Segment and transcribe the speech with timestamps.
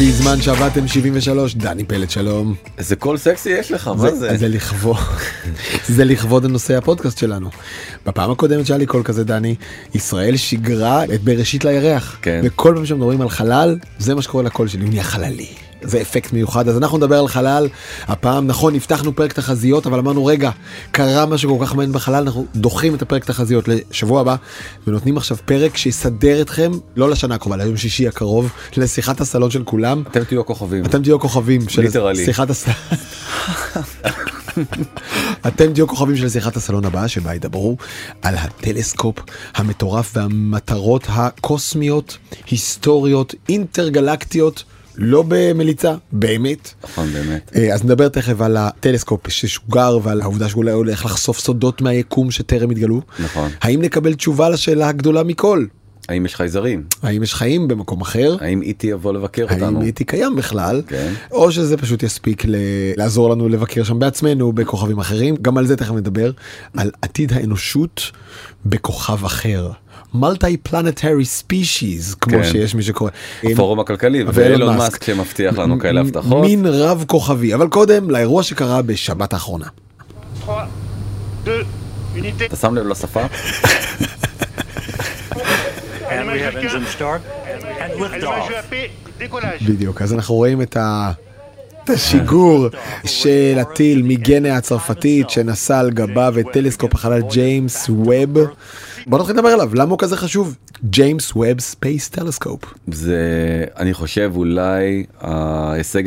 [0.00, 2.54] בזמן שעבדתם 73, דני פלד שלום.
[2.78, 4.36] איזה קול סקסי יש לך, מה זה?
[4.36, 4.96] זה לכבוד,
[5.96, 7.50] זה לכבוד הנושא הפודקאסט שלנו.
[8.06, 9.54] בפעם הקודמת שהיה לי קול כזה דני,
[9.94, 12.18] ישראל שיגרה את בראשית לירח.
[12.22, 12.40] כן.
[12.44, 15.48] וכל פעם שמדברים על חלל, זה מה שקורה לקול שלי, הוא נהיה חללי.
[15.88, 17.68] זה אפקט מיוחד אז אנחנו נדבר על חלל
[18.02, 20.50] הפעם נכון הבטחנו פרק תחזיות אבל אמרנו רגע
[20.90, 24.36] קרה משהו כל כך מעניין בחלל אנחנו דוחים את הפרק תחזיות לשבוע הבא
[24.86, 30.02] ונותנים עכשיו פרק שיסדר אתכם לא לשנה הקרובה ליום שישי הקרוב לשיחת הסלון של כולם
[30.10, 30.84] אתם תהיו הכוכבים.
[30.84, 31.82] אתם תהיו הכוכבים של.
[32.24, 32.76] שיחת הסלון.
[35.46, 37.76] אתם תהיו כוכבים של שיחת הסלון הבאה שבה ידברו
[38.22, 39.18] על הטלסקופ
[39.54, 42.18] המטורף והמטרות הקוסמיות
[42.50, 44.64] היסטוריות אינטרגלקטיות
[44.98, 46.74] לא במליצה באמת.
[46.84, 47.52] נכון, באמת.
[47.56, 52.70] אה, אז נדבר תכף על הטלסקופ ששוגר ועל העובדה שאולי הולך לחשוף סודות מהיקום שטרם
[52.70, 53.00] התגלו.
[53.18, 53.50] נכון.
[53.62, 55.64] האם נקבל תשובה לשאלה הגדולה מכל?
[56.08, 56.82] האם יש חייזרים?
[57.02, 58.36] האם יש חיים במקום אחר?
[58.40, 59.80] האם איטי יבוא לבקר האם אותנו?
[59.82, 61.12] הייתי קיים בכלל, כן.
[61.30, 62.54] או שזה פשוט יספיק ל-
[62.96, 66.30] לעזור לנו לבקר שם בעצמנו בכוכבים אחרים, גם על זה תכף נדבר,
[66.76, 68.02] על עתיד האנושות
[68.66, 69.70] בכוכב אחר.
[70.20, 72.44] מולטי פלנטרי ספישיז כמו כן.
[72.44, 73.10] שיש מי שקורא.
[73.44, 75.04] הפורום הכלכלי ואילון מאסק.
[75.04, 76.44] שמבטיח לנו כאלה הבטחות.
[76.44, 79.66] מין רב כוכבי אבל קודם לאירוע שקרה בשבת האחרונה.
[80.44, 80.58] 3,
[81.42, 81.64] 2,
[82.16, 82.44] unité.
[82.46, 83.24] אתה שם לב לשפה?
[86.00, 88.50] And we have engine start and Allumage liftoff.
[88.50, 88.74] EAP,
[89.20, 89.64] décollage.
[89.68, 91.12] בדיוק אז אנחנו רואים את ה...
[91.86, 92.66] את השיגור
[93.04, 98.38] של הטיל מגיאנה הצרפתית שנסע על גביו את טלסקופ החלל ג'יימס ווב.
[99.06, 100.56] בוא נתחיל לדבר עליו למה הוא כזה חשוב?
[100.84, 102.60] ג'יימס ווב Space Telescope.
[102.92, 103.18] זה
[103.78, 106.02] אני חושב אולי ההישג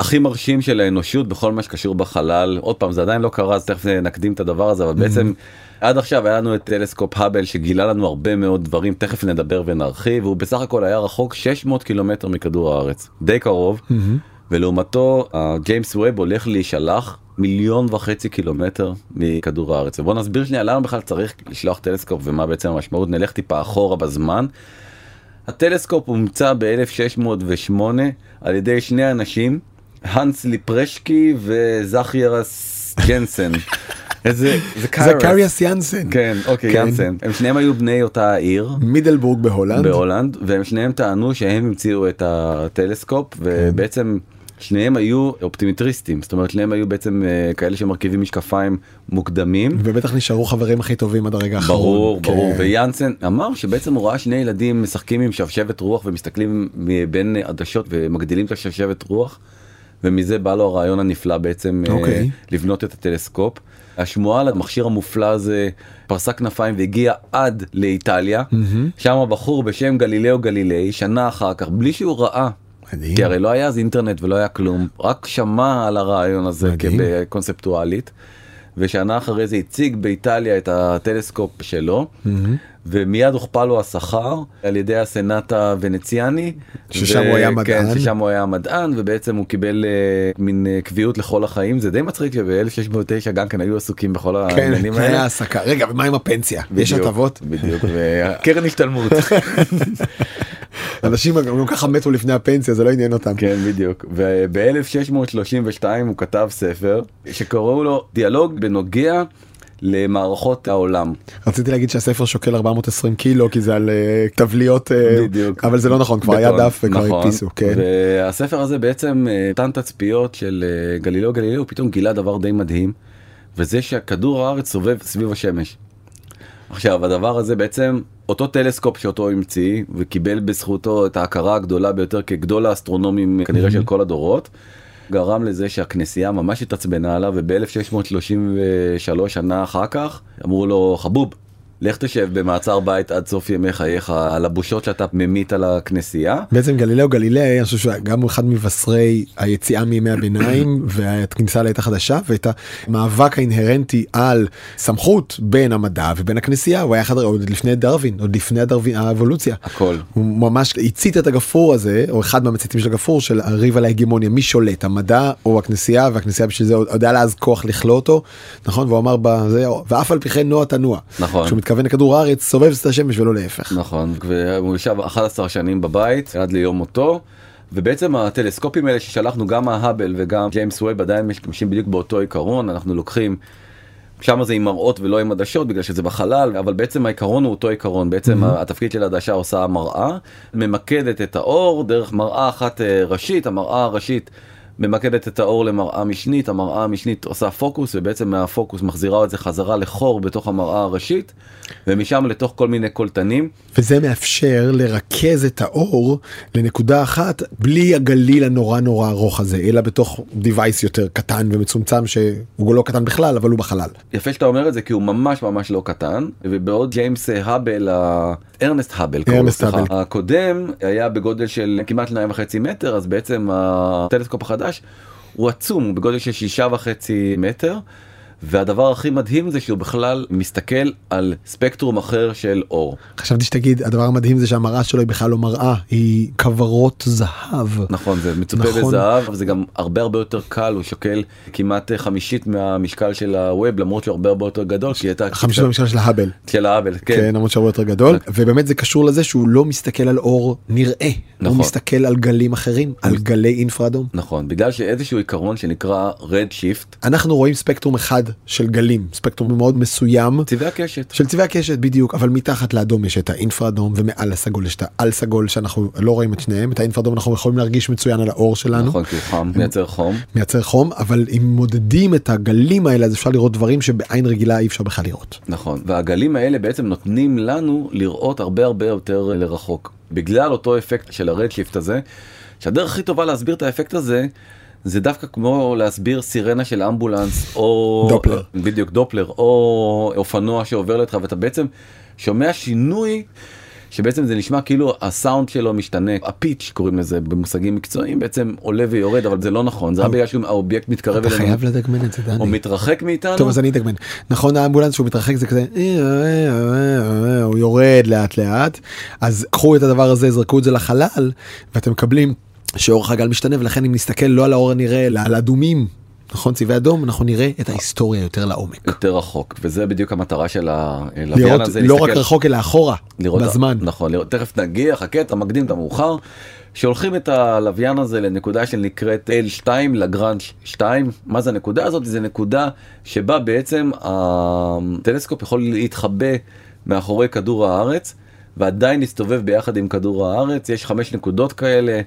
[0.00, 2.58] הכי מרשים של האנושות בכל מה שקשור בחלל.
[2.60, 5.32] עוד פעם זה עדיין לא קרה אז תכף נקדים את הדבר הזה אבל בעצם
[5.80, 10.24] עד עכשיו היה לנו את טלסקופ האבל שגילה לנו הרבה מאוד דברים תכף נדבר ונרחיב
[10.24, 13.80] והוא בסך הכל היה רחוק 600 קילומטר מכדור הארץ די קרוב
[14.52, 15.28] ולעומתו
[15.64, 21.34] ג'יימס ווב הולך להישלח מיליון וחצי קילומטר מכדור הארץ ובוא נסביר שנייה למה בכלל צריך
[21.48, 24.46] לשלוח טלסקופ ומה בעצם המשמעות נלך טיפה אחורה בזמן.
[25.46, 27.72] הטלסקופ הומצא ב-1608
[28.40, 29.58] על ידי שני אנשים,
[30.02, 33.52] הנס ליפרשקי וזכיירס ג'נסן.
[34.24, 35.22] איזה, זה קיירס.
[35.22, 36.10] זכריאס יאנסן.
[36.10, 36.78] כן, אוקיי, כן.
[36.78, 37.16] יאנסן.
[37.22, 38.70] הם שניהם היו בני אותה העיר.
[38.80, 39.84] מידלבורג בהולנד.
[39.84, 44.18] בהולנד והם שניהם טענו שהם המציאו את הטלסקופ ובעצם
[44.62, 48.76] שניהם היו אופטומטריסטים זאת אומרת שניהם היו בעצם אה, כאלה שמרכיבים משקפיים
[49.08, 49.78] מוקדמים.
[49.84, 51.80] ובטח נשארו חברים הכי טובים עד הרגע האחרון.
[51.80, 52.60] ברור ברור כן.
[52.60, 56.68] ויאנסן אמר שבעצם הוא ראה שני ילדים משחקים עם שבשבת רוח ומסתכלים
[57.10, 59.38] בין עדשות ומגדילים את השבשבת רוח.
[60.04, 62.30] ומזה בא לו הרעיון הנפלא בעצם אה, אוקיי.
[62.52, 63.58] לבנות את הטלסקופ.
[63.98, 65.68] השמועה על המכשיר המופלא הזה
[66.06, 68.42] פרסה כנפיים והגיע עד לאיטליה.
[68.96, 72.48] שם בחור בשם גלילאו גלילי שנה אחר כך בלי שהוא ראה.
[72.92, 73.16] מדהים.
[73.16, 77.00] כי הרי לא היה אז אינטרנט ולא היה כלום רק שמע על הרעיון הזה מדהים.
[77.28, 78.10] קונספטואלית.
[78.76, 82.06] ושנה אחרי זה הציג באיטליה את הטלסקופ שלו
[82.86, 86.52] ומיד הוכפל לו השכר על ידי הסנאט הוונציאני.
[86.90, 87.64] ששם הוא היה מדען.
[87.64, 91.90] כן, ששם הוא היה מדען ובעצם הוא קיבל אה, מין אה, קביעות לכל החיים זה
[91.90, 95.22] די מצחיק שב-1609 גם כן היו עסוקים בכל כן, העניינים היה האלה.
[95.22, 95.60] העסקה.
[95.62, 96.62] רגע, ומה עם הפנסיה?
[96.76, 97.40] יש בדיוק, הטבות?
[97.42, 99.12] בדיוק, וקרן השתלמות.
[101.04, 103.34] אנשים גם ככה מתו לפני הפנסיה, זה לא עניין אותם.
[103.34, 107.02] כן בדיוק וב-1632 הוא כתב ספר
[107.32, 109.22] שקראו לו דיאלוג בנוגע
[109.82, 111.12] למערכות העולם.
[111.46, 115.64] רציתי להגיד שהספר שוקל 420 קילו כי זה על אה, תבליות, אה, בדיוק.
[115.64, 116.66] אבל זה לא נכון, כבר היה בטון.
[116.66, 117.20] דף וכבר נכון.
[117.22, 117.74] הדפיסו, כן.
[117.76, 120.64] והספר הזה בעצם אה, נתן תצפיות של
[121.00, 122.92] גלילאו גלילאו פתאום גילה דבר די מדהים
[123.56, 125.76] וזה שכדור הארץ סובב סביב השמש.
[126.70, 132.66] עכשיו הדבר הזה בעצם אותו טלסקופ שאותו המציא וקיבל בזכותו את ההכרה הגדולה ביותר כגדול
[132.66, 134.48] האסטרונומים כנראה של כל הדורות.
[135.10, 141.34] גרם לזה שהכנסייה ממש התעצבנה עליו וב-1633 שנה אחר כך אמרו לו חבוב
[141.82, 146.40] לך תשב במעצר בית עד סוף ימי חייך על הבושות שאתה ממית על הכנסייה.
[146.52, 152.18] בעצם גלילאו גלילי אני חושב שגם הוא אחד מבשרי היציאה מימי הביניים והכניסה לעת החדשה
[152.28, 152.46] ואת
[152.86, 154.48] המאבק האינהרנטי על
[154.78, 159.56] סמכות בין המדע ובין הכנסייה הוא היה אחד עוד לפני דרווין עוד לפני הדרווין האבולוציה.
[159.62, 159.96] הכל.
[160.14, 164.28] הוא ממש הצית את הגפרור הזה או אחד מהמציתים של הגפרור של הריב על ההגמוניה
[164.28, 168.22] מי שולט המדע או הכנסייה והכנסייה בשביל זה עוד היה לה אז כוח לכלוא אותו
[168.66, 170.98] נכון והוא אמר בזה ואף על פי כן נוע תנוע.
[171.18, 171.48] נכון.
[171.72, 173.72] מתכוון לכדור הארץ סובב את השמש ולא להפך.
[173.72, 177.20] נכון, והוא ישב 11 שנים בבית עד ליום מותו.
[177.72, 182.94] ובעצם הטלסקופים האלה ששלחנו גם ההאבל וגם ג'יימס ווב עדיין משתמשים בדיוק באותו עיקרון אנחנו
[182.94, 183.36] לוקחים
[184.20, 187.68] שם זה עם מראות ולא עם עדשות בגלל שזה בחלל אבל בעצם העיקרון הוא אותו
[187.68, 190.18] עיקרון בעצם התפקיד של העדשה עושה מראה
[190.54, 194.30] ממקדת את האור דרך מראה אחת אה, ראשית המראה הראשית.
[194.78, 199.76] ממקדת את האור למראה משנית המראה המשנית עושה פוקוס ובעצם מהפוקוס מחזירה את זה חזרה
[199.76, 201.32] לחור בתוך המראה הראשית
[201.86, 203.48] ומשם לתוך כל מיני קולטנים
[203.78, 206.18] וזה מאפשר לרכז את האור
[206.54, 212.74] לנקודה אחת בלי הגליל הנורא נורא ארוך הזה אלא בתוך device יותר קטן ומצומצם שהוא
[212.74, 213.88] לא קטן בכלל אבל הוא בחלל.
[214.12, 217.88] יפה שאתה אומר את זה כי הוא ממש ממש לא קטן ובעוד ג'יימס האבל
[218.62, 219.22] ארנסט האבל.
[219.90, 224.61] הקודם היה בגודל של כמעט שניים וחצי מטר אז בעצם הטלסקופ החדש
[225.32, 227.78] הוא עצום הוא בגודל של שישה וחצי מטר.
[228.42, 232.96] והדבר הכי מדהים זה שהוא בכלל מסתכל על ספקטרום אחר של אור.
[233.18, 237.68] חשבתי שתגיד הדבר המדהים זה שהמראה שלו היא בכלל לא מראה היא כוורות זהב.
[237.90, 238.82] נכון זה מצופה נכון.
[238.82, 241.22] בזהב זה גם הרבה הרבה יותר קל הוא שוקל
[241.52, 245.86] כמעט חמישית מהמשקל של הווב למרות שהוא הרבה הרבה יותר גדול כי הייתה חמישית במשקל
[245.86, 246.30] של ההאבל.
[246.50, 247.16] של האבל כן.
[247.16, 250.56] כן למרות שהוא הרבה יותר גדול ובאמת זה קשור לזה שהוא לא מסתכל על אור
[250.68, 251.10] נראה
[251.40, 251.46] נכון.
[251.46, 254.06] הוא מסתכל על גלים אחרים על גלי אינפרה אדום.
[254.14, 259.78] נכון בגלל שאיזשהו עיקרון שנקרא red shift אנחנו רואים ספקטרום אחד של גלים ספקטרום מאוד
[259.78, 260.44] מסוים.
[260.44, 261.10] צבעי הקשת.
[261.10, 264.82] של צבעי הקשת בדיוק אבל מתחת לאדום יש את האינפרה אדום ומעל הסגול יש את
[264.86, 266.72] העל סגול שאנחנו לא רואים את שניהם.
[266.72, 268.86] את האינפרה אדום אנחנו יכולים להרגיש מצוין על העור שלנו.
[268.86, 270.16] נכון כי הוא חם מייצר חום.
[270.34, 274.66] מייצר חום אבל אם מודדים את הגלים האלה אז אפשר לראות דברים שבעין רגילה אי
[274.66, 275.38] אפשר בכלל לראות.
[275.48, 279.92] נכון והגלים האלה בעצם נותנים לנו לראות הרבה הרבה יותר לרחוק.
[280.12, 282.00] בגלל אותו אפקט של ה red shift הזה
[282.60, 284.26] שהדרך הכי טובה להסביר את האפקט הזה.
[284.84, 288.42] זה דווקא כמו להסביר סירנה של אמבולנס או דופלר.
[288.54, 291.66] בדיוק דופלר או אופנוע שעובר לידך ואתה בעצם
[292.16, 293.22] שומע שינוי
[293.90, 298.84] שבעצם זה נשמע כאילו הסאונד שלו משתנה ה pitch קוראים לזה במושגים מקצועיים בעצם עולה
[298.90, 302.12] ויורד אבל זה לא לא זה רק בגלל שהאובייקט מתקרב אתה אלינו חייב לדגמן את
[302.12, 302.46] זה או דני.
[302.46, 303.36] מתרחק מאיתנו.
[303.36, 303.92] טוב אז אני אדגמן.
[304.30, 305.66] נכון האמבולנס שהוא מתרחק זה כזה
[307.42, 308.80] הוא יורד לאט לאט
[309.20, 311.32] אז קחו את הדבר הזה זרקו את זה לחלל
[311.74, 312.34] ואתם מקבלים
[312.76, 315.86] שאורך הגל משתנה ולכן אם נסתכל לא על האור הנראה אלא על אדומים
[316.34, 318.80] נכון צבעי אדום אנחנו נראה את ההיסטוריה יותר לעומק.
[318.86, 322.96] יותר רחוק וזה בדיוק המטרה של הלוויין לראות הזה לא רק להסתכל- רחוק אלא אחורה
[323.18, 323.78] לראות בזמן.
[323.80, 326.16] נכון לראות תכף נגיע חכה אתה מקדים את המאוחר.
[326.74, 329.30] שולחים את הלוויין הזה לנקודה שנקראת
[329.64, 332.68] L2 לגרנץ' 2 מה זה הנקודה הזאת זה נקודה
[333.04, 336.26] שבה בעצם הטלסקופ יכול להתחבא
[336.86, 338.14] מאחורי כדור הארץ
[338.56, 342.00] ועדיין להסתובב ביחד עם כדור הארץ יש חמש נקודות כאלה.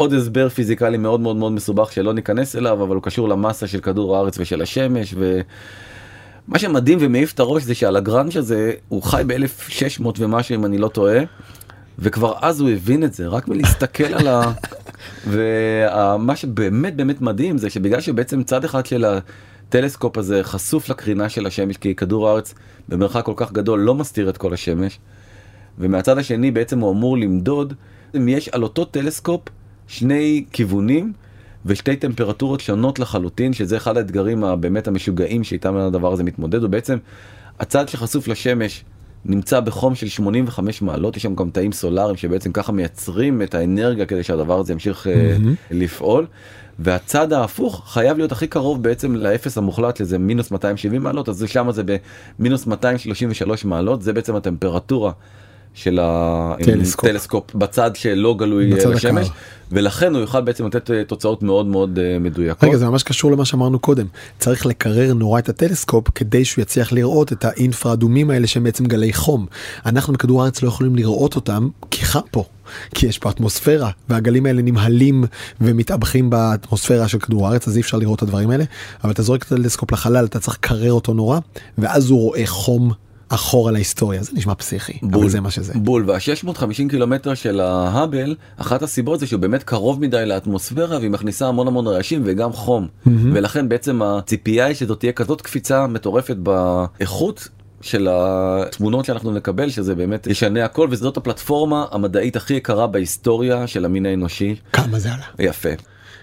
[0.00, 3.80] עוד הסבר פיזיקלי מאוד מאוד מאוד מסובך שלא ניכנס אליו אבל הוא קשור למסה של
[3.80, 5.40] כדור הארץ ושל השמש ו...
[6.48, 10.88] מה שמדהים ומעיף את הראש זה שהלגרנץ' הזה הוא חי ב-1600 ומשהו אם אני לא
[10.88, 11.18] טועה.
[11.98, 14.52] וכבר אז הוא הבין את זה רק מלהסתכל על ה...
[15.32, 21.46] ומה שבאמת באמת מדהים זה שבגלל שבעצם צד אחד של הטלסקופ הזה חשוף לקרינה של
[21.46, 22.54] השמש כי כדור הארץ
[22.88, 24.98] במרחק כל כך גדול לא מסתיר את כל השמש.
[25.78, 27.74] ומהצד השני בעצם הוא אמור למדוד
[28.16, 29.40] אם יש על אותו טלסקופ
[29.90, 31.12] שני כיוונים
[31.66, 36.98] ושתי טמפרטורות שונות לחלוטין שזה אחד האתגרים הבאמת המשוגעים שאיתם הדבר הזה מתמודד ובעצם
[37.60, 38.84] הצד שחשוף לשמש
[39.24, 44.06] נמצא בחום של 85 מעלות יש שם גם תאים סולאריים שבעצם ככה מייצרים את האנרגיה
[44.06, 45.36] כדי שהדבר הזה ימשיך אה,
[45.70, 46.26] לפעול.
[46.78, 51.70] והצד ההפוך חייב להיות הכי קרוב בעצם לאפס המוחלט לזה מינוס 270 מעלות אז שם
[51.70, 51.82] זה
[52.38, 55.12] במינוס 233 מעלות זה בעצם הטמפרטורה
[55.74, 56.00] של
[56.62, 57.04] טלסקופ.
[57.04, 59.36] הטלסקופ בצד שלא גלוי בצד אה, לשמש הקר.
[59.72, 62.68] ולכן הוא יוכל בעצם לתת אה, תוצאות מאוד מאוד אה, מדויקות.
[62.68, 64.06] רגע זה ממש קשור למה שאמרנו קודם
[64.38, 68.84] צריך לקרר נורא את הטלסקופ כדי שהוא יצליח לראות את האינפרה אדומים האלה שהם בעצם
[68.84, 69.46] גלי חום
[69.86, 72.44] אנחנו בכדור הארץ לא יכולים לראות אותם כי חם פה.
[72.94, 75.24] כי יש פה אטמוספירה והגלים האלה נמהלים
[75.60, 78.64] ומתאבחים באטמוספירה של כדור הארץ אז אי אפשר לראות את הדברים האלה
[79.04, 81.38] אבל אתה זורק את הטלסקופ לחלל אתה צריך לקרר אותו נורא
[81.78, 82.92] ואז הוא רואה חום
[83.30, 85.72] אחורה להיסטוריה זה נשמע פסיכי אבל זה מה שזה.
[85.76, 91.48] בול וה-650 קילומטר של ההאבל אחת הסיבות זה שהוא באמת קרוב מדי לאטמוספירה והיא מכניסה
[91.48, 97.48] המון המון רעשים וגם חום ולכן בעצם הציפייה היא שזאת תהיה כזאת קפיצה מטורפת באיכות.
[97.82, 103.84] של התמונות שאנחנו נקבל שזה באמת ישנה הכל וזאת הפלטפורמה המדעית הכי יקרה בהיסטוריה של
[103.84, 105.24] המין האנושי כמה זה עלה.
[105.38, 105.68] יפה.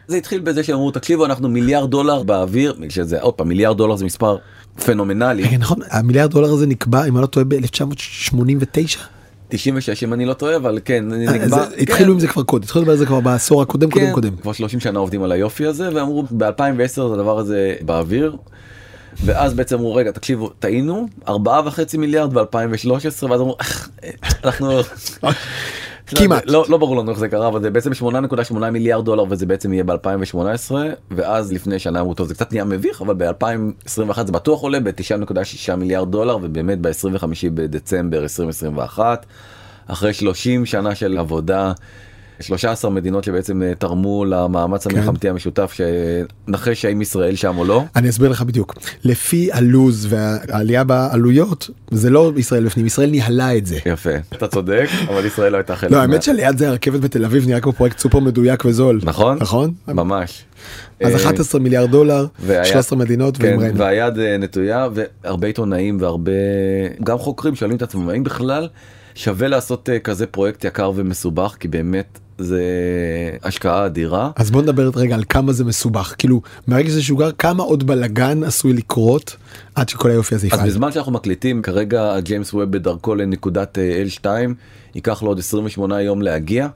[0.08, 4.06] זה התחיל בזה שאמרו תקשיבו אנחנו מיליארד דולר באוויר שזה עוד פעם מיליארד דולר זה
[4.06, 4.38] מספר
[4.86, 9.00] פנומנלי נכון המיליארד דולר הזה נקבע אם אני לא טועה ב-1989.
[9.50, 11.82] 96 אם אני לא טועה אבל כן נקבע אה, כן.
[11.82, 14.36] התחילו עם זה כבר קודם, התחילו על זה כבר בעשור הקודם קודם כן, קודם.
[14.38, 18.36] כבר 30 שנה עובדים על היופי הזה ואמרו ב2010 הדבר הזה באוויר.
[19.26, 22.44] ואז בעצם אמרו רגע תקשיבו טעינו ארבעה וחצי מיליארד ב2013
[23.30, 23.90] ואז אמרו "אך,
[24.44, 24.80] אנחנו
[26.16, 26.44] כמעט.
[26.46, 29.74] לא, לא ברור לנו איך זה קרה אבל זה בעצם 8.8 מיליארד דולר וזה בעצם
[29.74, 30.72] יהיה ב-2018
[31.12, 35.76] ואז לפני שנה אמרו טוב זה קצת נהיה מביך אבל ב-2021 זה בטוח עולה ב-9.6
[35.76, 37.24] מיליארד דולר ובאמת ב-25
[37.54, 39.26] בדצמבר 2021
[39.88, 41.72] אחרי 30 שנה של עבודה.
[42.40, 45.76] 13 מדינות שבעצם אה, תרמו למאמץ המלחמתי המשותף
[46.48, 47.84] שנחש האם ישראל שם או לא.
[47.96, 53.66] אני אסביר לך בדיוק לפי הלוז והעלייה בעלויות זה לא ישראל בפנים ישראל ניהלה את
[53.66, 53.78] זה.
[53.86, 55.92] יפה אתה צודק אבל ישראל לא הייתה חלק.
[55.92, 59.74] לא האמת שליד זה הרכבת בתל אביב נראה כמו פרויקט סופר מדויק וזול נכון נכון
[59.88, 60.44] ממש.
[61.04, 63.58] אז אה, 11 מיליארד דולר והיה- 13 מדינות כן.
[63.76, 64.88] והיד אה, נטויה
[65.24, 66.32] והרבה עיתונאים והרבה
[67.04, 68.68] גם חוקרים שואלים את עצמם האם בכלל
[69.16, 72.62] שווה לעשות אה, כזה פרויקט יקר ומסובך כי באמת זה
[73.44, 74.32] השקעה אדירה.
[74.36, 78.44] אז בוא נדבר רגע על כמה זה מסובך כאילו מהרגע שזה שוגר כמה עוד בלאגן
[78.44, 79.36] עשוי לקרות
[79.76, 80.68] עד שכל היופי הזה אז יפעל.
[80.68, 84.28] בזמן שאנחנו מקליטים כרגע ג'יימס ווב בדרכו לנקודת אה, L2
[84.96, 86.68] ייקח לו עוד 28 יום להגיע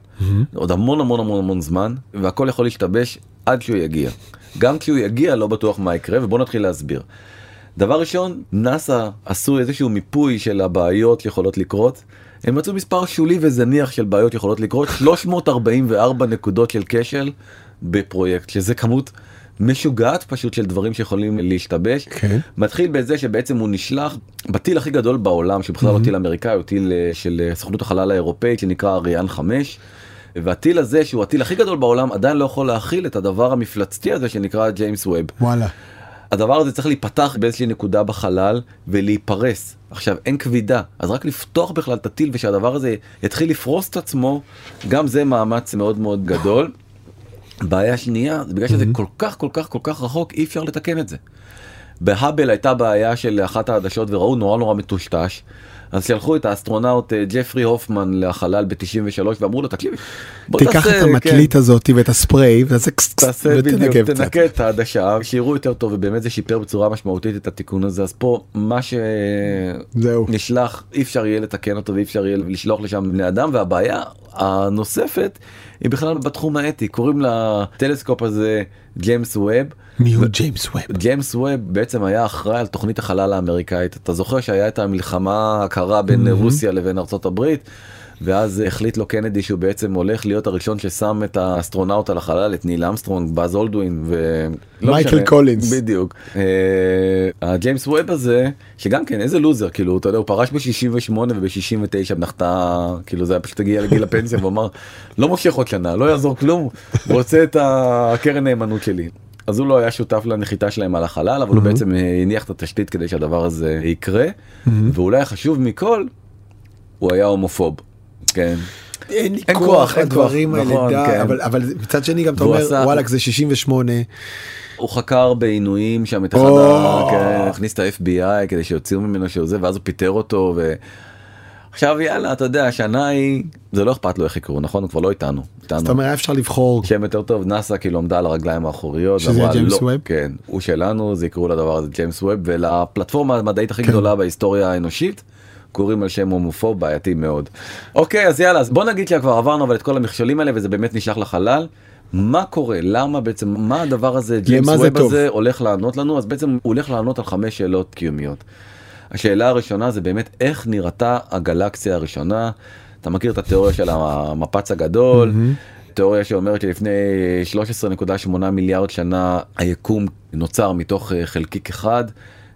[0.54, 4.10] עוד המון המון המון המון זמן והכל יכול להשתבש עד שהוא יגיע.
[4.58, 7.02] גם כשהוא יגיע לא בטוח מה יקרה ובוא נתחיל להסביר.
[7.78, 12.02] דבר ראשון נאסא עשו איזשהו מיפוי של הבעיות שיכולות לקרות.
[12.44, 17.30] הם מצאו מספר שולי וזניח של בעיות יכולות לקרות 344 נקודות של כשל
[17.82, 19.10] בפרויקט שזה כמות
[19.60, 22.08] משוגעת פשוט של דברים שיכולים להשתבש.
[22.08, 22.38] כן.
[22.56, 24.16] מתחיל בזה שבעצם הוא נשלח
[24.48, 27.82] בטיל הכי גדול בעולם שהוא בכלל לא טיל אמריקאי הוא טיל אה, של אה, סוכנות
[27.82, 29.78] החלל האירופאית שנקרא אריאן 5.
[30.36, 34.28] והטיל הזה שהוא הטיל הכי גדול בעולם עדיין לא יכול להכיל את הדבר המפלצתי הזה
[34.28, 35.26] שנקרא ג'יימס ווב.
[35.40, 35.66] וואלה.
[36.32, 39.76] הדבר הזה צריך להיפתח באיזושהי נקודה בחלל ולהיפרס.
[39.90, 44.42] עכשיו אין כבידה אז רק לפתוח בכלל את הטיל ושהדבר הזה יתחיל לפרוס את עצמו
[44.88, 46.72] גם זה מאמץ מאוד מאוד גדול.
[47.60, 50.98] בעיה שנייה זה בגלל שזה כל כך כל כך כל כך רחוק אי אפשר לתקן
[50.98, 51.16] את זה.
[52.04, 55.42] בהאבל הייתה בעיה של אחת העדשות וראו נורא נורא מטושטש.
[55.92, 58.76] אז שלחו את האסטרונאוט אה, ג'פרי הופמן לחלל ב-93
[59.40, 59.92] ואמרו לו תקשיב
[60.48, 64.16] בוא תיקח תעשה, את כן, המטלית הזאת ואת הספריי ותעשה קס- קס- ותנגב קצת.
[64.16, 68.12] תנקה את העדשה, שיראו יותר טוב ובאמת זה שיפר בצורה משמעותית את התיקון הזה אז
[68.12, 68.78] פה מה.
[68.82, 75.38] שנשלח אי אפשר יהיה לתקן אותו ואי אפשר יהיה לשלוח לשם בני אדם והבעיה הנוספת
[75.80, 78.62] היא בכלל בתחום האתי קוראים לטלסקופ הזה
[78.98, 79.66] ג'יימס ווב.
[80.00, 80.82] מי הוא ג'יימס ווב?
[80.92, 86.02] ג'יימס ווב בעצם היה אחראי על תוכנית החלל האמריקאית אתה זוכר שהיה את המלחמה הקרה
[86.02, 87.70] בין רוסיה לבין ארצות הברית.
[88.24, 92.64] ואז החליט לו קנדי שהוא בעצם הולך להיות הראשון ששם את האסטרונאוט על החלל את
[92.64, 94.46] ניל ארמסטרונג באז אולדרין ו...
[94.80, 95.26] לא מייקל משנה.
[95.26, 95.72] קולינס.
[95.72, 96.14] בדיוק.
[96.36, 96.42] אה,
[97.42, 98.48] הג'יימס ווב הזה
[98.78, 103.40] שגם כן איזה לוזר כאילו אתה יודע הוא פרש ב-68 וב-69 נחתה כאילו זה היה
[103.40, 104.68] פשוט הגיע לגיל הפנסיה ואמר
[105.18, 106.68] לא מושך עוד שנה לא יעזור כלום
[107.10, 109.08] רוצה את הקרן נאמנות שלי.
[109.46, 112.50] אז הוא לא היה שותף לנחיתה שלהם על החלל אבל הוא בעצם אה, הניח את
[112.50, 114.26] התשתית כדי שהדבר הזה יקרה
[114.66, 116.04] ואולי החשוב מכל
[116.98, 117.76] הוא היה הומופוב.
[118.32, 118.54] כן.
[119.10, 121.20] אין לי אין כוח כוח, אין לדברים כוח, האלה, נכון, כן.
[121.20, 123.92] אבל- אבל מצד שני גם אתה אומר עשה- וואלכ זה 68
[124.76, 126.50] הוא חקר בעינויים שם את אחד.
[127.10, 130.72] כן, הכניס את ה-FBI כדי שיוציאו ממנו שהוא זה ואז הוא פיטר אותו ו...
[131.72, 135.00] עכשיו יאללה אתה יודע השנה היא זה לא אכפת לו איך יקראו נכון הוא כבר
[135.00, 135.42] לא איתנו.
[135.62, 135.80] איתנו.
[135.80, 139.20] זאת אומרת היה אפשר לבחור שם יותר טוב נאסא כאילו עמדה על הרגליים האחוריות.
[139.20, 139.96] שזה ג'יימס לא, ווב?
[140.04, 143.88] כן הוא שלנו זה יקראו לדבר הזה ג'יימס ווב ולפלטפורמה המדעית הכי כן.
[143.88, 145.22] גדולה בהיסטוריה האנושית.
[145.72, 147.48] קוראים על שם הומופוב בעייתי מאוד.
[147.94, 150.94] אוקיי אז יאללה אז בוא נגיד שכבר עברנו אבל את כל המכשולים האלה וזה באמת
[150.94, 151.66] נשלח לחלל.
[152.12, 154.96] מה קורה למה בעצם מה הדבר הזה ג'יימס ווב?
[154.98, 158.44] הזה הולך לענות לנו אז בעצם הוא הולך לענות על חמש שאלות קיומיות.
[159.10, 162.50] השאלה הראשונה זה באמת איך נראתה הגלקסיה הראשונה.
[163.00, 165.32] אתה מכיר את התיאוריה של המפץ הגדול.
[165.94, 166.90] תיאוריה שאומרת שלפני
[168.26, 172.04] 13.8 מיליארד שנה היקום נוצר מתוך אה, חלקיק אחד.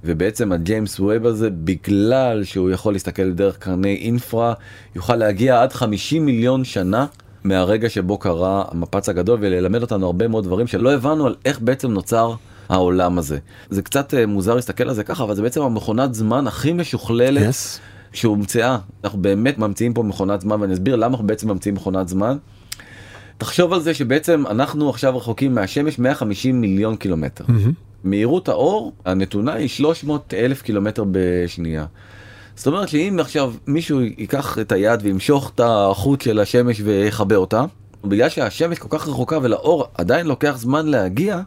[0.07, 4.55] ובעצם הג'יימס ווב הזה בגלל שהוא יכול להסתכל דרך קרני אינפרה
[4.95, 7.07] יוכל להגיע עד 50 מיליון שנה
[7.45, 11.91] מהרגע שבו קרה המפץ הגדול וללמד אותנו הרבה מאוד דברים שלא הבנו על איך בעצם
[11.91, 12.35] נוצר
[12.69, 13.39] העולם הזה.
[13.71, 17.43] זה קצת אה, מוזר להסתכל על זה ככה אבל זה בעצם המכונת זמן הכי משוכללת
[17.51, 17.81] Yes.
[18.13, 22.37] שהומצאה אנחנו באמת ממציאים פה מכונת זמן ואני אסביר למה אנחנו בעצם ממציאים מכונת זמן.
[23.39, 27.45] תחשוב על זה שבעצם אנחנו עכשיו רחוקים מהשמש 150 מיליון קילומטר.
[28.07, 31.87] מהירות האור הנתונה היא 300 אלף קילומטר בשנייה.
[32.57, 37.65] זאת אומרת שאם עכשיו מישהו ייקח את היד וימשוך את החוט של השמש ויכבה אותה,
[38.05, 41.41] בגלל שהשמש כל כך רחוקה ולאור עדיין לוקח זמן להגיע,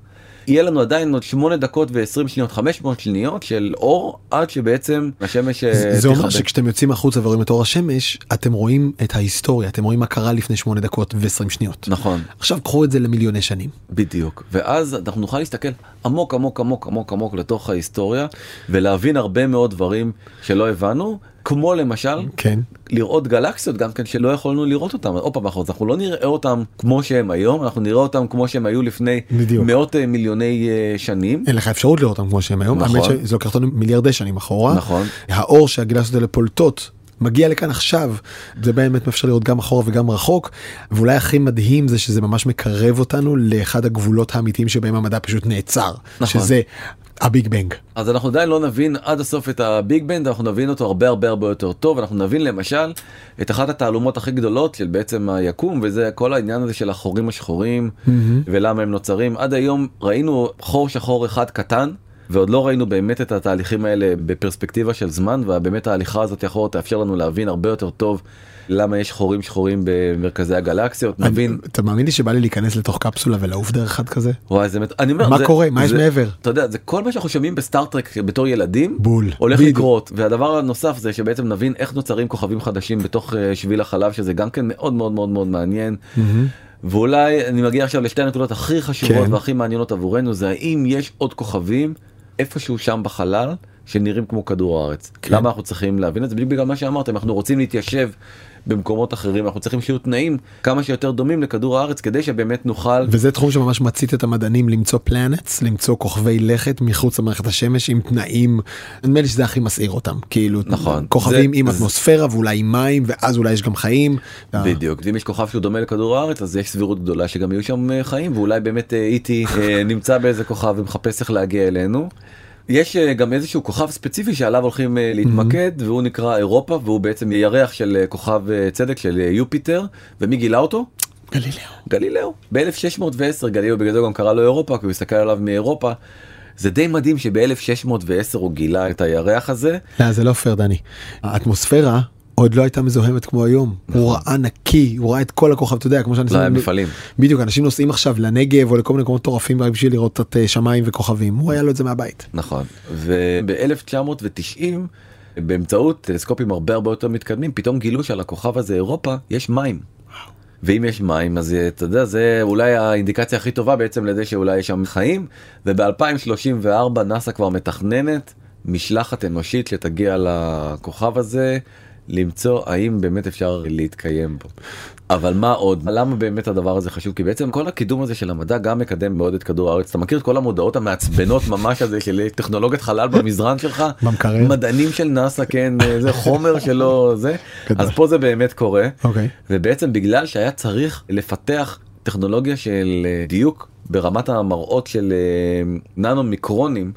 [0.47, 5.63] יהיה לנו עדיין עוד 8 דקות ו-20 שניות, 500 שניות של אור עד שבעצם השמש
[5.63, 6.29] אה, זה אומר.
[6.29, 10.33] שכשאתם יוצאים החוצה ורואים את אור השמש אתם רואים את ההיסטוריה אתם רואים מה קרה
[10.33, 11.87] לפני 8 דקות ו-20 שניות.
[11.89, 12.21] נכון.
[12.39, 13.69] עכשיו קחו את זה למיליוני שנים.
[13.91, 15.69] בדיוק ואז אנחנו נוכל להסתכל
[16.05, 18.27] עמוק עמוק עמוק עמוק עמוק לתוך ההיסטוריה
[18.69, 20.11] ולהבין הרבה מאוד דברים
[20.43, 22.59] שלא הבנו כמו למשל כן.
[22.89, 26.63] לראות גלקסיות גם כן שלא יכולנו לראות אותם עוד פעם אנחנו אנחנו לא נראה אותם
[26.77, 29.65] כמו שהם היום אנחנו נראה אותם כמו שהם היו לפני בדיוק.
[29.65, 31.43] מאות אה, מיליוני אה, שנים.
[31.47, 33.03] אין לך אפשרות לראות אותם כמו שהם היום, נכון.
[33.03, 34.75] שזה לוקח אותנו מיליארדי שנים אחורה.
[34.75, 35.07] נכון.
[35.29, 36.91] האור שהגלקסיות האלה פולטות.
[37.21, 38.15] מגיע לכאן עכשיו
[38.63, 40.51] זה באמת מאפשר לראות גם אחורה וגם רחוק
[40.91, 45.93] ואולי הכי מדהים זה שזה ממש מקרב אותנו לאחד הגבולות האמיתיים שבהם המדע פשוט נעצר
[46.21, 46.41] נכון.
[46.41, 46.61] שזה
[47.21, 47.73] הביג בנג.
[47.95, 51.29] אז אנחנו עדיין לא נבין עד הסוף את הביג בנד אנחנו נבין אותו הרבה הרבה
[51.29, 52.93] הרבה יותר טוב אנחנו נבין למשל
[53.41, 57.89] את אחת התעלומות הכי גדולות של בעצם היקום וזה כל העניין הזה של החורים השחורים
[58.45, 61.89] ולמה הם נוצרים עד היום ראינו חור שחור אחד קטן.
[62.29, 66.97] ועוד לא ראינו באמת את התהליכים האלה בפרספקטיבה של זמן ובאמת ההליכה הזאת אחורה תאפשר
[66.97, 68.21] לנו להבין הרבה יותר טוב
[68.71, 73.37] למה יש חורים שחורים במרכזי הגלקסיות נבין אתה מאמין לי שבא לי להיכנס לתוך קפסולה
[73.39, 74.31] ולעוף דרך אחד כזה?
[74.51, 75.69] וואי זה מת- אני אומר מה זה- קורה?
[75.69, 76.27] מה יש זה- מעבר?
[76.41, 79.29] אתה יודע זה כל מה שאנחנו שומעים בסטארטרק בתור ילדים בול.
[79.37, 79.77] הולך בדיוק.
[79.77, 84.33] לקרות והדבר הנוסף זה שבעצם נבין איך נוצרים כוכבים חדשים בתוך אה, שביל החלב שזה
[84.33, 85.95] גם כן מאוד מאוד מאוד מאוד מעניין.
[86.83, 89.33] ואולי אני מגיע עכשיו לשתי הנקודות הכי חשובות כן.
[89.33, 91.93] והכי מעניינות עבורנו זה האם יש עוד כוכבים
[92.39, 93.53] איפשהו שם בחלל
[93.89, 95.11] שנראים כמו כדור הארץ.
[95.21, 95.35] כן.
[95.35, 98.09] למה אנחנו צריכים להבין את זה בדיוק בגלל מה שאמרתם אנחנו רוצים להתיישב
[98.67, 103.31] במקומות אחרים אנחנו צריכים שיהיו תנאים כמה שיותר דומים לכדור הארץ כדי שבאמת נוכל וזה
[103.31, 108.59] תחום שממש מצית את המדענים למצוא פלנטס, למצוא כוכבי לכת מחוץ למערכת השמש עם תנאים,
[109.03, 111.05] נדמה לי שזה הכי מסעיר אותם, כאילו נכון.
[111.09, 114.17] כוכבים זה- עם זה- אטמוספירה ואולי עם מים ואז אולי יש גם חיים.
[114.53, 117.91] בדיוק ואם יש כוכב שהוא דומה לכדור הארץ אז יש סבירות גדולה שגם יהיו שם
[117.91, 122.09] אה, חיים ואולי באמת אה, איטי אה, נמצא באיזה כוכב ומחפש איך להגיע אלינו.
[122.69, 127.31] יש אה, גם איזשהו כוכב ספציפי שעליו הולכים אה, להתמקד והוא נקרא אירופה והוא בעצם
[127.31, 129.83] ירח של אה, כוכב צדק של יופיטר
[130.21, 130.85] ומי גילה אותו?
[131.31, 131.71] גלילאו.
[131.89, 132.33] גלילאו.
[132.51, 135.91] ב-1610 גלילאו בגלל זה גם קרא לו אירופה כי הוא הסתכל עליו מאירופה.
[136.57, 139.77] זה די מדהים שב-1610 הוא גילה את הירח הזה.
[139.99, 140.77] לא, זה לא פייר דני.
[141.23, 142.01] האטמוספירה
[142.39, 143.75] עוד לא הייתה מזוהמת כמו היום.
[143.93, 146.37] הוא ראה נקי, הוא ראה את כל הכוכב, אתה יודע, כמו שאנשים...
[146.37, 146.87] לא היה מפעלים.
[147.19, 150.47] בדיוק, אנשים נוסעים עכשיו לנגב או לכל מיני מקומות מטורפים רק בשביל לראות את אה,
[150.47, 151.35] שמיים וכוכבים.
[151.35, 152.27] הוא היה לו את זה מהבית.
[152.33, 152.63] נכון
[152.95, 154.61] וב-1990
[155.37, 159.79] באמצעות טלסקופים הרבה הרבה יותר מתקדמים פתאום גילו שעל הכוכב הזה אירופה יש מים.
[160.63, 164.57] ואם יש מים אז אה, אתה יודע זה אולי האינדיקציה הכי טובה בעצם לזה שאולי
[164.57, 165.27] יש שם חיים
[165.65, 168.33] וב-2034 נאסא כבר מתכננת
[168.65, 171.57] משלחת אנושית שתגיע לכוכב הזה
[172.09, 174.49] למצוא האם באמת אפשר להתקיים בו.
[175.09, 178.57] אבל מה עוד למה באמת הדבר הזה חשוב כי בעצם כל הקידום הזה של המדע
[178.57, 182.27] גם מקדם מאוד את כדור הארץ אתה מכיר את כל המודעות המעצבנות ממש הזה של
[182.35, 184.47] טכנולוגיית חלל במזרן שלך במקרר.
[184.47, 187.35] מדענים של נאסא כן זה חומר שלא זה.
[187.77, 189.29] אז פה זה באמת קורה אוקיי.
[189.49, 196.91] ובעצם בגלל שהיה צריך לפתח טכנולוגיה של אה, דיוק ברמת המראות של אה, ננו מיקרונים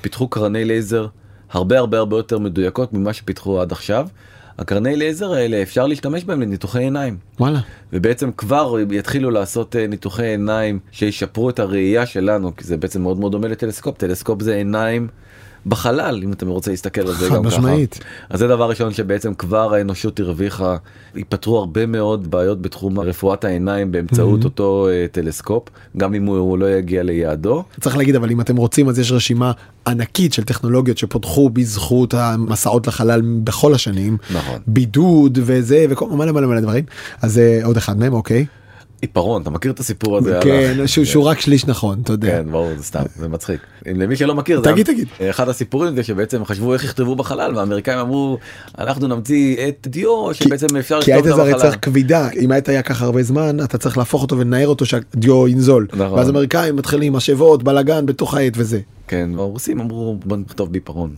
[0.00, 1.06] פיתחו קרני לייזר
[1.50, 4.08] הרבה הרבה הרבה יותר מדויקות ממה שפיתחו עד עכשיו.
[4.58, 7.16] הקרני לייזר האלה אפשר להשתמש בהם לניתוחי עיניים.
[7.40, 7.60] וואלה.
[7.92, 13.20] ובעצם כבר יתחילו לעשות אה, ניתוחי עיניים שישפרו את הראייה שלנו כי זה בעצם מאוד
[13.20, 15.08] מאוד דומה לטלסקופ טלסקופ זה עיניים
[15.66, 17.40] בחלל אם אתם רוצים להסתכל על זה גם ככה.
[17.40, 17.98] משמעית.
[18.30, 20.76] אז זה דבר ראשון שבעצם כבר האנושות הרוויחה
[21.14, 26.58] ייפתרו הרבה מאוד בעיות בתחום רפואת העיניים באמצעות אותו אה, טלסקופ גם אם הוא, הוא
[26.58, 27.64] לא יגיע ליעדו.
[27.80, 29.52] צריך להגיד אבל אם אתם רוצים אז יש רשימה
[29.86, 34.16] ענקית של טכנולוגיות שפותחו בזכות המסעות לחלל בכל השנים.
[34.34, 34.58] נכון.
[34.66, 36.84] בידוד וזה וכל מלא מלא מלא דברים.
[37.22, 38.46] אז זה עוד אחד מהם אוקיי.
[39.00, 40.36] עיפרון אתה מכיר את הסיפור הזה?
[40.36, 42.28] על כן שהוא שהוא רק שליש נכון אתה יודע.
[42.30, 45.08] כן ברור זה סתם זה מצחיק אם למי שלא מכיר זה תגיד, היה- תגיד.
[45.30, 48.38] אחד הסיפורים זה שבעצם חשבו איך יכתבו בחלל והאמריקאים אמרו
[48.78, 51.54] אנחנו נמציא את דיו שבעצם אפשר כי העט את הזה הרי.
[51.54, 55.48] צריך כבידה אם העט היה ככה הרבה זמן אתה צריך להפוך אותו ולנער אותו שהדיו
[55.48, 56.18] ינזול נכון.
[56.18, 58.80] ואז אמריקאים מתחילים משאבות בלאגן בתוך העט וזה.
[59.08, 61.14] כן הרוסים אמרו בוא נכתוב בעיפרון.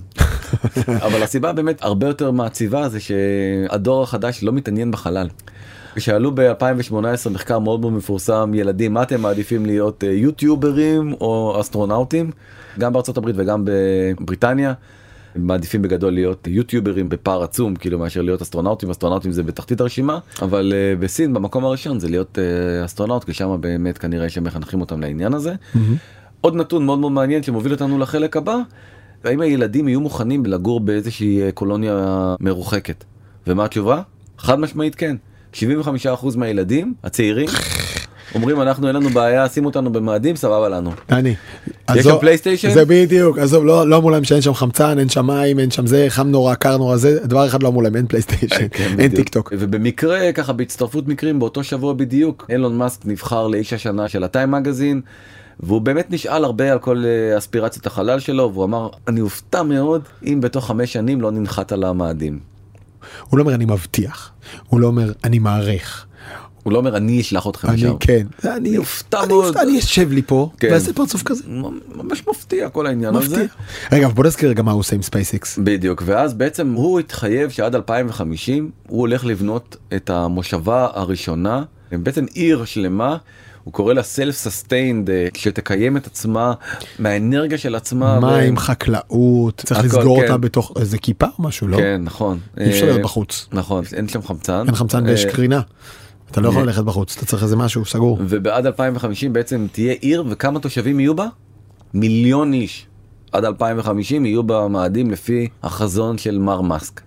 [1.06, 5.28] אבל הסיבה באמת הרבה יותר מעציבה זה שהדור החדש לא מתעניין בחלל.
[6.00, 12.30] שאלו ב-2018 מחקר מאוד מאוד מפורסם ילדים מה אתם מעדיפים להיות אה, יוטיוברים או אסטרונאוטים?
[12.78, 14.72] גם בארצות הברית וגם בבריטניה.
[15.36, 18.90] מעדיפים בגדול להיות יוטיוברים בפער עצום כאילו מאשר להיות אסטרונאוטים.
[18.90, 23.56] אסטרונאוטים זה בתחתית הרשימה אבל אה, בסין במקום הראשון זה להיות אה, אסטרונאוט כי שם
[23.60, 25.54] באמת כנראה שמחנכים אותם לעניין הזה.
[26.40, 28.56] עוד נתון מאוד מאוד מעניין שמוביל אותנו לחלק הבא
[29.24, 33.04] האם הילדים יהיו מוכנים לגור באיזושהי קולוניה מרוחקת?
[33.46, 34.02] ומה התשובה?
[34.38, 35.16] חד משמעית כן
[35.54, 35.58] 75%
[36.36, 37.48] מהילדים הצעירים
[38.34, 40.92] אומרים אנחנו אין לנו בעיה שים אותנו במאדים סבבה לנו.
[41.10, 41.34] אני.
[41.94, 42.70] יש שם פלייסטיישן?
[42.70, 45.86] זה בדיוק עזוב לא לא אמרו להם שאין שם חמצן אין שם מים אין שם
[45.86, 49.14] זה חם נורא קר נורא זה דבר אחד לא אמרו להם אין פלייסטיישן כן, אין.
[49.16, 49.52] טיק טוק.
[49.58, 54.50] ובמקרה ככה בהצטרפות מקרים באותו שבוע בדיוק אילון מאסק נבחר לאיש השנה של ה Time
[54.50, 55.00] Magazine.
[55.60, 60.02] והוא באמת נשאל הרבה על כל אה, אספירציות החלל שלו והוא אמר אני אופתע מאוד
[60.26, 62.38] אם בתוך חמש שנים לא ננחת על המאדים.
[63.28, 64.32] הוא לא אומר אני מבטיח,
[64.68, 66.04] הוא לא אומר אני מעריך.
[66.62, 67.96] הוא לא אומר אני אשלח אתכם אני לשם.
[68.00, 69.56] כן, אני אופתע אני מאוד.
[69.56, 70.68] אני אשב לי פה, כן.
[70.70, 71.44] ואעשה פרצוף כזה.
[71.94, 73.46] ממש מפתיע כל העניין הזה.
[73.92, 75.58] רגע, בוא נזכיר רגע מה הוא עושה עם SpaceX.
[75.64, 82.64] בדיוק ואז בעצם הוא התחייב שעד 2050 הוא הולך לבנות את המושבה הראשונה בעצם עיר
[82.64, 83.16] שלמה.
[83.68, 86.52] הוא קורא לה self sustained שתקיים את עצמה
[86.98, 88.20] מהאנרגיה של עצמה.
[88.20, 90.22] מים, ו- חקלאות, צריך הכל, לסגור כן.
[90.22, 91.76] אותה בתוך איזה כיפה או משהו, לא?
[91.76, 92.38] כן נכון.
[92.60, 93.48] אי אפשר אה, להיות בחוץ.
[93.52, 94.64] נכון אין שם חמצן.
[94.66, 95.60] אין חמצן ויש אה, קרינה.
[96.30, 98.18] אתה לא יכול אה, ללכת בחוץ, אתה צריך איזה משהו סגור.
[98.20, 101.26] ובעד 2050 בעצם תהיה עיר וכמה תושבים יהיו בה?
[101.94, 102.86] מיליון איש.
[103.32, 107.00] עד 2050 יהיו בה מאדים לפי החזון של מר מאסק.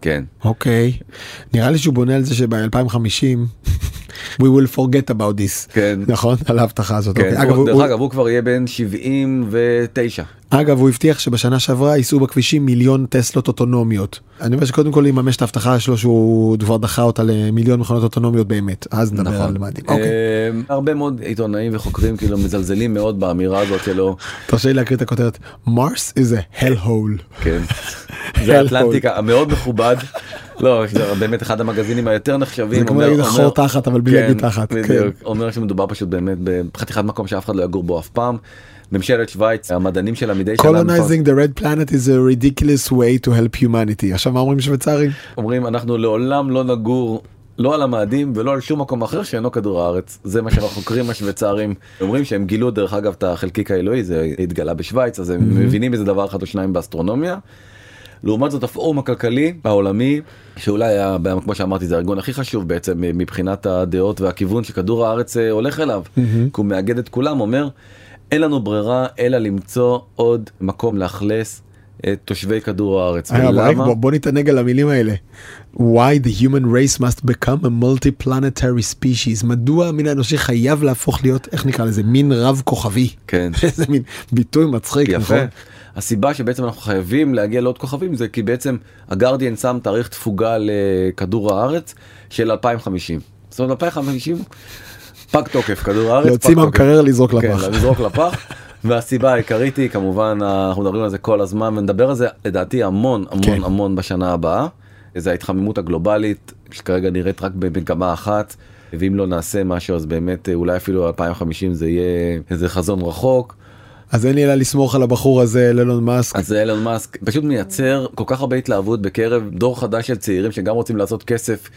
[0.00, 0.24] כן.
[0.44, 0.92] אוקיי.
[1.54, 3.38] נראה לי שהוא בונה על זה שב-2050
[4.42, 5.72] we will forget about this.
[5.72, 5.98] כן.
[6.06, 6.36] נכון?
[6.46, 7.16] על ההבטחה הזאת.
[7.16, 7.42] כן, אוקיי.
[7.42, 10.22] אגב, הוא, דרך הוא- אגב הוא כבר יהיה בן 79.
[10.50, 14.20] אגב, הוא הבטיח שבשנה שעברה ייסעו בכבישים מיליון טסלות אוטונומיות.
[14.40, 18.48] אני אומר שקודם כל יממש את ההבטחה שלו שהוא כבר דחה אותה למיליון מכונות אוטונומיות
[18.48, 18.86] באמת.
[18.90, 19.46] אז נדבר נכון.
[19.46, 19.84] על מאדים.
[19.88, 20.04] אוקיי.
[20.04, 24.16] אה, הרבה מאוד עיתונאים וחוקרים כאילו מזלזלים מאוד באמירה הזאת שלו.
[24.46, 25.38] תרשה לי להקריא את הכותרת.
[25.66, 27.40] Mars is a hell hole.
[27.42, 27.60] כן.
[28.46, 29.96] זה האטלנטיקה המאוד מכובד.
[30.60, 32.80] לא, זה באמת אחד המגזינים היותר נחשבים.
[32.80, 34.72] זה כמו להגיד חור תחת אבל בלי כן, להגיד תחת.
[34.72, 34.82] כן.
[34.82, 35.14] בדיוק.
[35.24, 36.38] אומר שמדובר פשוט באמת
[36.72, 38.36] בחתיכת מקום שאף אחד לא יגור בו אף פעם.
[38.92, 43.30] ממשלת שווייץ המדענים שלה מדי שנה colonizing the red planet is a ridiculous way to
[43.30, 44.14] help humanity.
[44.14, 45.10] עכשיו מה אומרים שוויצרים?
[45.36, 47.22] אומרים אנחנו לעולם לא נגור
[47.58, 51.74] לא על המאדים ולא על שום מקום אחר שאינו כדור הארץ זה מה שהחוקרים השוויצרים
[52.00, 56.04] אומרים שהם גילו דרך אגב את החלקיק האלוהי זה התגלה בשוויץ אז הם מבינים איזה
[56.04, 57.36] דבר אחד או שניים באסטרונומיה.
[58.24, 60.20] לעומת זאת הפורום הכלכלי העולמי
[60.56, 65.50] שאולי היה כמו שאמרתי זה הארגון הכי חשוב בעצם מבחינת הדעות והכיוון שכדור הארץ אה,
[65.50, 66.22] הולך אליו כי
[66.56, 67.68] הוא מאגד את כולם אומר
[68.32, 71.62] אין לנו ברירה אלא למצוא עוד מקום לאכלס
[71.98, 73.32] את תושבי כדור הארץ.
[73.32, 73.84] רגע, ולמה?
[73.84, 75.14] בוא- בוא נתענג על המילים האלה.
[75.76, 79.46] Why the human race must become a multiplanetary species.
[79.46, 83.08] מדוע המין האנושי חייב להפוך להיות, איך נקרא לזה, מין רב כוכבי.
[83.26, 83.52] כן.
[83.62, 85.18] איזה מין ביטוי מצחיק, יפה.
[85.18, 85.46] נכון?
[85.96, 88.76] הסיבה שבעצם אנחנו חייבים להגיע לעוד כוכבים זה כי בעצם
[89.08, 91.94] הגרדיאן שם תאריך תפוגה לכדור הארץ
[92.30, 93.20] של 2050.
[93.50, 94.36] זאת אומרת 2050
[95.30, 96.26] פג תוקף כדור הארץ.
[96.26, 96.54] להוציא.
[96.56, 97.68] מהמקרר לזרוק כן, לפח.
[97.68, 98.34] לזרוק לפח.
[98.84, 103.24] והסיבה העיקרית היא כמובן אנחנו מדברים על זה כל הזמן ונדבר על זה לדעתי המון
[103.30, 103.64] המון כן.
[103.64, 104.66] המון בשנה הבאה.
[105.14, 108.56] זה ההתחממות הגלובלית שכרגע נראית רק במגמה אחת.
[108.92, 113.56] ואם לא נעשה משהו אז באמת אולי אפילו 2050 זה יהיה איזה חזון רחוק.
[114.12, 116.36] אז אין לי אלא לסמוך על הבחור הזה, ללון מאסק.
[116.36, 120.52] אז זה אילון מאסק פשוט מייצר כל כך הרבה התלהבות בקרב דור חדש של צעירים
[120.52, 121.70] שגם רוצים לעשות כסף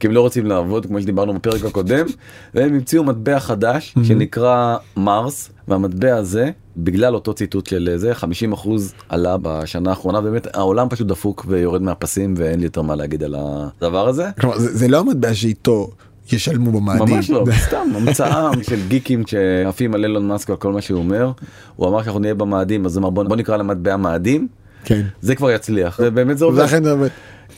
[0.00, 2.06] כי הם לא רוצים לעבוד כמו שדיברנו בפרק הקודם
[2.54, 8.68] והם המציאו מטבע חדש שנקרא מרס והמטבע הזה בגלל אותו ציטוט של זה 50%
[9.08, 13.34] עלה בשנה האחרונה באמת העולם פשוט דפוק ויורד מהפסים ואין לי יותר מה להגיד על
[13.38, 14.30] הדבר הזה.
[14.40, 15.90] כלומר, זה זה לא המטבע שאיתו
[16.32, 17.14] ישלמו במאדים.
[17.14, 21.32] ממש לא, סתם המצאה של גיקים שעפים על אילון מאסק על כל מה שהוא אומר.
[21.76, 24.48] הוא אמר שאנחנו נהיה במאדים אז הוא אמר בוא בוא נקרא למטבע מאדים
[24.84, 25.02] כן.
[25.20, 26.08] זה כבר יצליח זה.
[26.62, 27.08] ולכן זה עובד.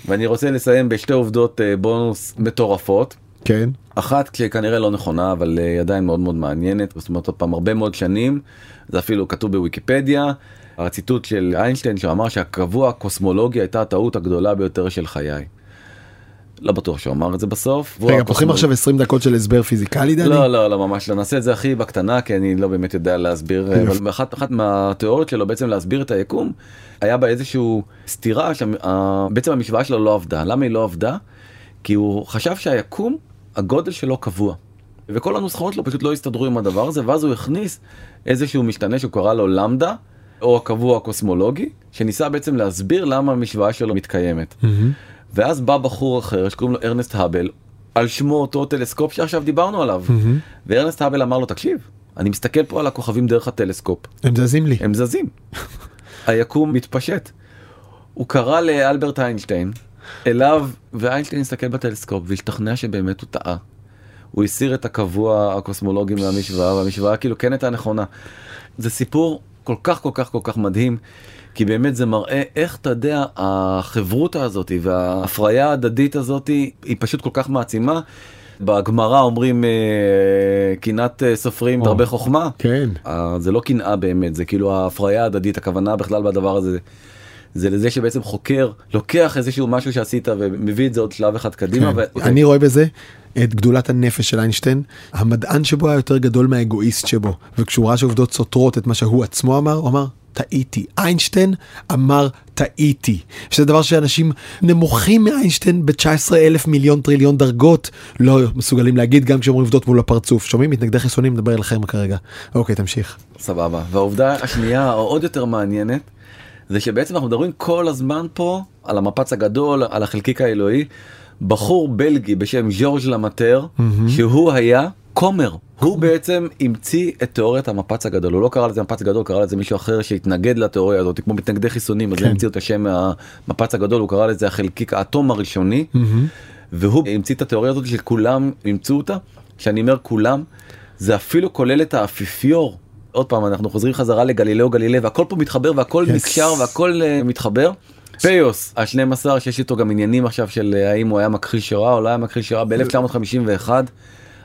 [0.09, 3.17] ואני רוצה לסיים בשתי עובדות אה, בונוס מטורפות.
[3.45, 3.71] כן.
[3.95, 7.75] אחת שכנראה לא נכונה אבל אה, עדיין מאוד מאוד מעניינת זאת אומרת עוד פעם הרבה
[7.75, 8.41] מאוד שנים
[8.89, 10.33] זה אפילו כתוב בוויקיפדיה.
[10.79, 15.45] הציטוט של איינשטיין שאמר שהקבוע הקוסמולוגיה הייתה הטעות הגדולה ביותר של חיי.
[16.63, 17.99] לא בטוח שהוא אמר את זה בסוף.
[18.03, 20.29] רגע, פותחים עכשיו 20 דקות של הסבר פיזיקלי, דני?
[20.29, 23.17] לא לא לא ממש לא נעשה את זה הכי בקטנה כי אני לא באמת יודע
[23.17, 26.53] להסביר אבל אחת אחת מהתיאוריות שלו בעצם להסביר את היקום
[27.01, 31.17] היה בה איזשהו סתירה שבעצם המשוואה שלו לא עבדה למה היא לא עבדה
[31.85, 33.17] כי הוא חשב שהיקום
[33.57, 34.55] הגודל שלו קבוע.
[35.09, 37.81] וכל הנוסחאות שלו פשוט לא הסתדרו עם הדבר הזה ואז הוא הכניס
[38.27, 39.95] איזשהו משתנה שהוא קרא לו למדה
[40.43, 44.55] או הקבוע הקוסמולוגי שניסה בעצם להסביר למה המשוואה שלו מתקיימת.
[45.35, 47.49] ואז בא בחור אחר שקוראים לו ארנסט האבל
[47.95, 50.05] על שמו אותו טלסקופ שעכשיו דיברנו עליו
[50.67, 51.79] וארנסט האבל אמר לו תקשיב
[52.17, 54.77] אני מסתכל פה על הכוכבים דרך הטלסקופ הם זזים לי.
[54.81, 55.27] הם זזים
[56.27, 57.31] היקום מתפשט.
[58.15, 59.73] הוא קרא לאלברט איינשטיין
[60.27, 63.57] אליו ואיינשטיין הסתכל בטלסקופ והשתכנע שבאמת הוא טעה.
[64.31, 68.05] הוא הסיר את הקבוע הקוסמולוגי מהמשוואה והמשוואה כאילו כן הייתה נכונה.
[68.79, 70.97] זה סיפור כל כך כל כך כל כך מדהים
[71.59, 76.47] כי באמת זה מראה איך אתה יודע החברותה הזאת וההפריה ההדדית הזאת
[76.85, 78.01] היא פשוט כל כך מעצימה.
[78.61, 79.71] בגמרא אומרים אה,
[80.81, 82.49] קנאת אה, סופרים תרבה חוכמה.
[82.59, 82.89] כן.
[83.07, 86.79] אה, זה לא קנאה באמת זה כאילו ההפריה ההדדית הכוונה בכלל בדבר הזה.
[87.55, 91.93] זה לזה שבעצם חוקר לוקח איזשהו משהו שעשית ומביא את זה עוד שלב אחד קדימה.
[91.93, 91.99] כן.
[91.99, 92.87] ו- אני רואה בזה
[93.45, 98.33] את גדולת הנפש של איינשטיין, המדען שבו היה יותר גדול מהאגואיסט שבו, וכשהוא ראה שעובדות
[98.33, 100.07] סותרות את מה שהוא עצמו אמר, הוא אמר,
[100.39, 100.87] טעיתי.
[100.99, 101.55] איינשטיין
[101.93, 103.19] אמר טעיתי.
[103.51, 109.65] שזה דבר שאנשים נמוכים מאיינשטיין ב-19 אלף מיליון טריליון דרגות לא מסוגלים להגיד גם כשאומרים
[109.65, 110.45] עובדות מול הפרצוף.
[110.47, 110.71] שומעים?
[110.71, 112.17] מתנגדי חיסונים, נדבר אליכם כרגע.
[112.55, 113.17] אוקיי, תמשיך.
[113.39, 113.83] סבבה.
[113.91, 116.03] והעובדה השנייה, העוד יותר מעניינת,
[116.69, 120.85] זה שבעצם אנחנו מדברים כל הזמן פה על המפץ הגדול, על החלקיק האלוהי.
[121.43, 123.67] בחור בלגי בשם ז'ורג' למטר,
[124.09, 125.57] שהוא היה כומר.
[125.81, 129.57] הוא בעצם המציא את תיאוריית המפץ הגדול, הוא לא קרא לזה מפץ גדול, קרא לזה
[129.57, 132.25] מישהו אחר שהתנגד לתיאוריה הזאת, כמו מתנגדי חיסונים, אז כן.
[132.25, 135.87] הם המציאו את השם מהמפץ הגדול, הוא קרא לזה החלקיק האטום הראשוני,
[136.73, 139.17] והוא המציא את התיאוריה הזאת שכולם אימצו אותה,
[139.59, 140.45] שאני אומר כולם,
[140.99, 142.77] זה אפילו כולל את האפיפיור.
[143.13, 146.13] עוד פעם אנחנו חוזרים חזרה לגלילאו גלילי והכל פה מתחבר והכל Yes.
[146.13, 147.71] נקשר והכל uh, מתחבר.
[148.21, 152.01] פיוס ה-12 שיש איתו גם עניינים עכשיו של אה, האם הוא היה מכחיש שואה או
[152.01, 153.71] לא היה מכחיש שואה ב-1951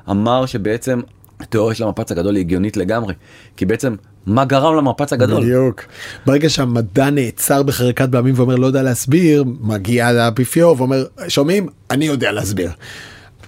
[0.10, 1.00] אמר שבעצם
[1.44, 3.14] התיאוריה של המפץ הגדול היא הגיונית לגמרי
[3.58, 5.84] כי בעצם מה גרם למפץ הגדול בדיוק.
[6.26, 11.68] ברגע שהמדע נעצר בחריקת בלמים ואומר לא יודע להסביר, מגיע לאפיפיור ואומר, שומעים?
[11.92, 12.72] אני יודע להסביר.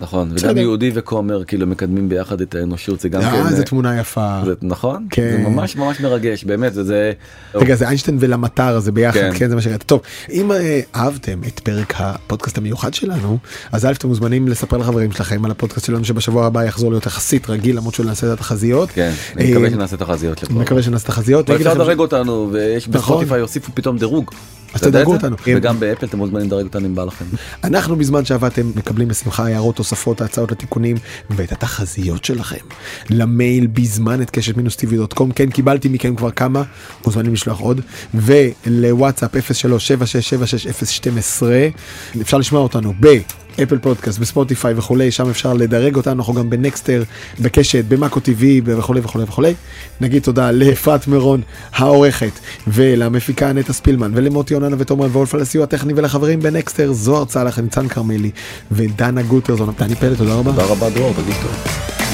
[0.02, 0.32] נכון.
[0.32, 4.42] וגם יהודי וכומר כאילו מקדמים ביחד את האנושות זה גם אה, כן אה, תמונה יפה.
[4.46, 5.32] זה נכון כן.
[5.32, 7.12] זה ממש ממש מרגש באמת וזה
[7.56, 9.32] רגע זה איינשטיין ולמטר הזה ביחד כן.
[9.36, 13.38] כן זה מה שראיתי טוב אם אה, אהבתם את פרק הפודקאסט המיוחד שלנו
[13.72, 17.50] אז א' אתם מוזמנים לספר לחברים שלכם על הפודקאסט שלנו שבשבוע הבא יחזור להיות יחסית
[17.50, 18.90] רגיל למרות שנעשה את התחזיות.
[18.92, 20.54] כן אני מקווה אה, שנעשה תחזיות לפה.
[20.54, 21.50] אני מקווה שנעשה תחזיות.
[21.50, 23.02] לכם לדרג אותנו ויש נכון.
[23.02, 24.32] בספוטיפיי יוסיפו פתאום דירוג.
[24.76, 25.04] אז זה?
[25.04, 25.36] אותנו.
[25.46, 27.26] וגם באפל אתם מוזמנים לדרג אותנו אם בא לכם.
[27.64, 30.98] אנחנו בזמן שעבדתם מקבלים בשמחה הערות תוספות הצעות לתיקונים
[31.30, 32.66] ואת התחזיות שלכם
[33.10, 36.64] למייל בזמן at קשת מינוס TV dot com כן קיבלתי מכם כבר כמה
[37.06, 37.82] מוזמנים לשלוח עוד
[38.14, 39.42] ולוואטסאפ 0376760012
[42.22, 42.94] אפשר לשמוע אותנו
[43.58, 47.04] באפל פודקאסט בספוטיפיי וכולי שם אפשר לדרג אותנו אנחנו גם בנקסטר
[47.40, 49.54] בקשת במאקו TV וכולי וכולי וכולי
[50.02, 51.42] נגיד תודה לאפרת מירון
[51.74, 57.60] העורכת ולמפיקה נטע ספילמן ולמוטי יוננה ותומר וולף על הסיוע הטכני ולחברים בנקסטר זוהר צלח
[57.60, 58.32] ניצן כרמלי
[58.72, 60.52] ודנה גוטרזון דני פלד תודה רבה.
[60.52, 62.05] תודה רבה דרור, תרגיש טוב.